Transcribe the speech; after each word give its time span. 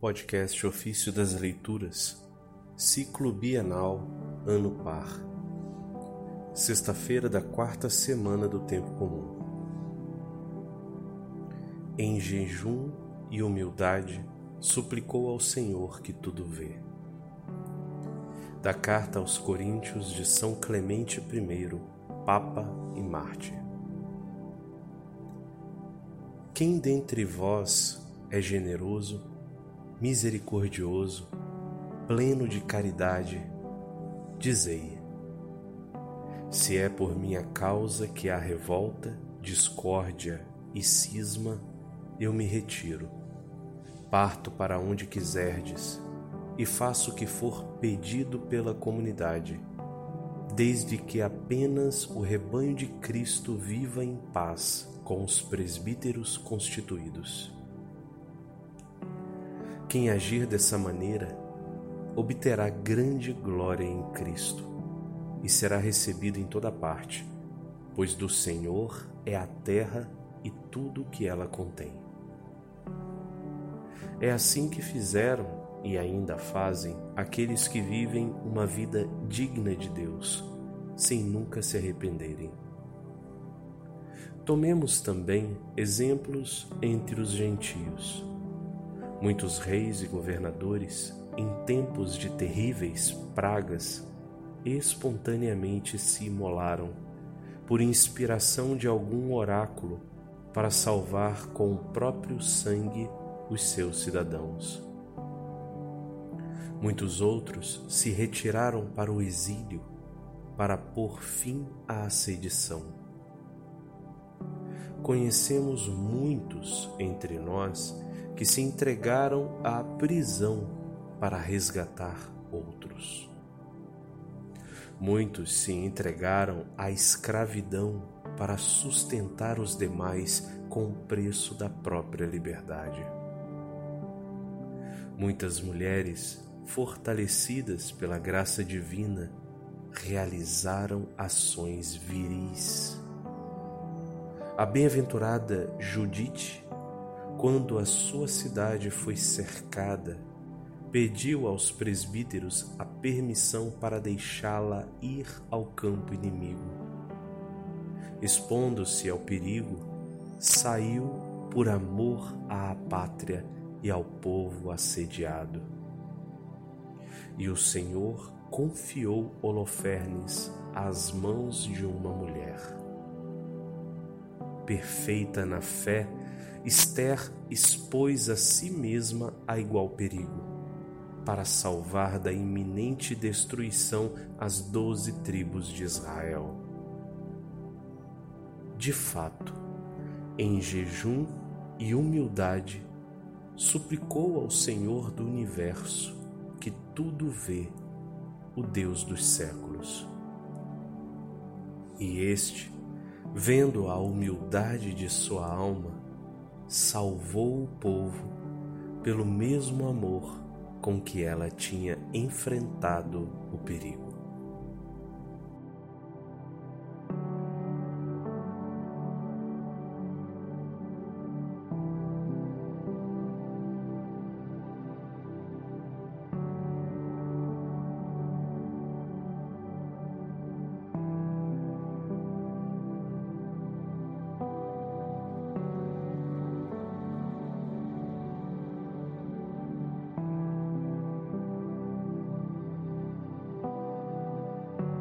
podcast 0.00 0.66
Ofício 0.66 1.12
das 1.12 1.38
Leituras, 1.38 2.26
Ciclo 2.74 3.30
Bienal, 3.34 4.00
Ano 4.46 4.70
Par. 4.82 5.06
Sexta-feira 6.54 7.28
da 7.28 7.42
quarta 7.42 7.90
semana 7.90 8.48
do 8.48 8.60
Tempo 8.60 8.92
Comum. 8.92 9.38
Em 11.98 12.18
jejum 12.18 12.90
e 13.30 13.42
humildade, 13.42 14.24
suplicou 14.58 15.28
ao 15.28 15.38
Senhor 15.38 16.00
que 16.00 16.14
tudo 16.14 16.46
vê. 16.46 16.80
Da 18.62 18.72
carta 18.72 19.18
aos 19.18 19.36
Coríntios 19.36 20.10
de 20.10 20.24
São 20.24 20.54
Clemente 20.54 21.20
I, 21.20 21.78
Papa 22.24 22.66
e 22.96 23.02
Mártir. 23.02 23.62
Quem 26.54 26.78
dentre 26.78 27.22
vós 27.22 28.00
é 28.30 28.40
generoso, 28.40 29.29
misericordioso, 30.00 31.28
pleno 32.06 32.48
de 32.48 32.62
caridade, 32.62 33.46
dizei: 34.38 34.98
Se 36.50 36.78
é 36.78 36.88
por 36.88 37.14
minha 37.14 37.42
causa 37.42 38.08
que 38.08 38.30
há 38.30 38.38
revolta, 38.38 39.18
discórdia 39.42 40.46
e 40.74 40.82
cisma, 40.82 41.60
eu 42.18 42.32
me 42.32 42.46
retiro. 42.46 43.10
Parto 44.10 44.50
para 44.50 44.80
onde 44.80 45.06
quiserdes 45.06 46.00
e 46.56 46.64
faço 46.64 47.10
o 47.10 47.14
que 47.14 47.26
for 47.26 47.64
pedido 47.78 48.38
pela 48.38 48.74
comunidade, 48.74 49.60
desde 50.56 50.96
que 50.96 51.20
apenas 51.20 52.06
o 52.06 52.20
rebanho 52.20 52.74
de 52.74 52.86
Cristo 52.86 53.54
viva 53.54 54.02
em 54.02 54.16
paz 54.32 54.88
com 55.04 55.22
os 55.22 55.40
presbíteros 55.42 56.36
constituídos. 56.36 57.59
Quem 59.90 60.08
agir 60.08 60.46
dessa 60.46 60.78
maneira 60.78 61.36
obterá 62.14 62.68
grande 62.68 63.32
glória 63.32 63.82
em 63.82 64.00
Cristo 64.12 64.64
e 65.42 65.48
será 65.48 65.78
recebido 65.78 66.38
em 66.38 66.44
toda 66.44 66.70
parte, 66.70 67.28
pois 67.92 68.14
do 68.14 68.28
Senhor 68.28 69.04
é 69.26 69.34
a 69.34 69.48
terra 69.48 70.08
e 70.44 70.50
tudo 70.70 71.02
o 71.02 71.06
que 71.06 71.26
ela 71.26 71.48
contém. 71.48 71.92
É 74.20 74.30
assim 74.30 74.68
que 74.68 74.80
fizeram 74.80 75.44
e 75.82 75.98
ainda 75.98 76.38
fazem 76.38 76.96
aqueles 77.16 77.66
que 77.66 77.80
vivem 77.80 78.32
uma 78.44 78.66
vida 78.66 79.08
digna 79.28 79.74
de 79.74 79.88
Deus, 79.88 80.44
sem 80.94 81.20
nunca 81.20 81.62
se 81.62 81.76
arrependerem. 81.76 82.52
Tomemos 84.44 85.00
também 85.00 85.58
exemplos 85.76 86.70
entre 86.80 87.20
os 87.20 87.30
gentios 87.32 88.29
Muitos 89.20 89.58
reis 89.58 90.02
e 90.02 90.06
governadores, 90.06 91.14
em 91.36 91.46
tempos 91.66 92.16
de 92.16 92.30
terríveis 92.30 93.10
pragas, 93.34 94.06
espontaneamente 94.64 95.98
se 95.98 96.24
imolaram, 96.24 96.90
por 97.66 97.82
inspiração 97.82 98.76
de 98.76 98.86
algum 98.86 99.34
oráculo, 99.34 100.00
para 100.54 100.70
salvar 100.70 101.48
com 101.48 101.72
o 101.72 101.76
próprio 101.76 102.40
sangue 102.40 103.08
os 103.50 103.70
seus 103.70 104.02
cidadãos. 104.02 104.82
Muitos 106.80 107.20
outros 107.20 107.84
se 107.88 108.10
retiraram 108.10 108.86
para 108.86 109.12
o 109.12 109.20
exílio 109.20 109.82
para 110.56 110.78
pôr 110.78 111.22
fim 111.22 111.66
à 111.86 112.08
sedição. 112.08 112.99
Conhecemos 115.02 115.88
muitos 115.88 116.90
entre 116.98 117.38
nós 117.38 117.98
que 118.36 118.44
se 118.44 118.60
entregaram 118.60 119.60
à 119.64 119.82
prisão 119.82 120.66
para 121.18 121.38
resgatar 121.38 122.18
outros. 122.50 123.30
Muitos 125.00 125.54
se 125.54 125.72
entregaram 125.72 126.66
à 126.76 126.90
escravidão 126.90 128.02
para 128.36 128.58
sustentar 128.58 129.58
os 129.58 129.76
demais 129.76 130.46
com 130.68 130.84
o 130.84 130.94
preço 130.94 131.54
da 131.54 131.68
própria 131.70 132.26
liberdade. 132.26 133.04
Muitas 135.16 135.60
mulheres, 135.60 136.42
fortalecidas 136.66 137.90
pela 137.90 138.18
graça 138.18 138.62
divina, 138.62 139.32
realizaram 139.92 141.08
ações 141.16 141.94
viris. 141.94 142.99
A 144.60 144.66
bem-aventurada 144.66 145.74
Judite 145.78 146.62
quando 147.38 147.78
a 147.78 147.86
sua 147.86 148.28
cidade 148.28 148.90
foi 148.90 149.16
cercada, 149.16 150.18
pediu 150.92 151.46
aos 151.46 151.70
presbíteros 151.70 152.70
a 152.78 152.84
permissão 152.84 153.70
para 153.70 153.98
deixá-la 153.98 154.86
ir 155.00 155.26
ao 155.50 155.64
campo 155.64 156.12
inimigo. 156.12 156.60
Expondo-se 158.20 159.08
ao 159.08 159.18
perigo, 159.20 159.78
saiu 160.38 161.08
por 161.50 161.66
amor 161.66 162.36
à 162.46 162.74
pátria 162.74 163.46
e 163.82 163.90
ao 163.90 164.04
povo 164.04 164.70
assediado. 164.70 165.62
E 167.38 167.48
o 167.48 167.56
Senhor 167.56 168.30
confiou 168.50 169.34
Holofernes 169.40 170.52
às 170.74 171.10
mãos 171.12 171.64
de 171.64 171.86
uma 171.86 172.10
mulher. 172.12 172.89
Perfeita 174.70 175.44
na 175.44 175.60
fé, 175.60 176.08
Esther 176.64 177.18
expôs 177.50 178.30
a 178.30 178.36
si 178.36 178.70
mesma 178.70 179.34
a 179.44 179.58
igual 179.58 179.88
perigo, 179.90 180.44
para 181.26 181.44
salvar 181.44 182.20
da 182.20 182.32
iminente 182.32 183.16
destruição 183.16 184.12
as 184.38 184.60
doze 184.60 185.10
tribos 185.24 185.66
de 185.66 185.82
Israel. 185.82 186.54
De 188.78 188.92
fato, 188.92 189.52
em 190.38 190.60
jejum 190.60 191.26
e 191.76 191.92
humildade, 191.92 192.86
suplicou 193.56 194.40
ao 194.40 194.50
Senhor 194.50 195.10
do 195.10 195.26
universo, 195.26 196.16
que 196.60 196.70
tudo 196.94 197.28
vê, 197.28 197.66
o 198.54 198.62
Deus 198.62 199.02
dos 199.02 199.26
séculos. 199.26 200.08
E 201.98 202.20
este, 202.20 202.72
vendo 203.34 203.88
a 203.88 203.98
humildade 203.98 204.92
de 204.92 205.08
sua 205.08 205.46
alma, 205.46 205.92
salvou 206.66 207.64
o 207.64 207.68
povo 207.80 208.28
pelo 209.02 209.24
mesmo 209.24 209.88
amor 209.88 210.40
com 210.80 211.00
que 211.00 211.22
ela 211.22 211.50
tinha 211.50 211.98
enfrentado 212.12 213.28
o 213.52 213.58
perigo. 213.58 214.09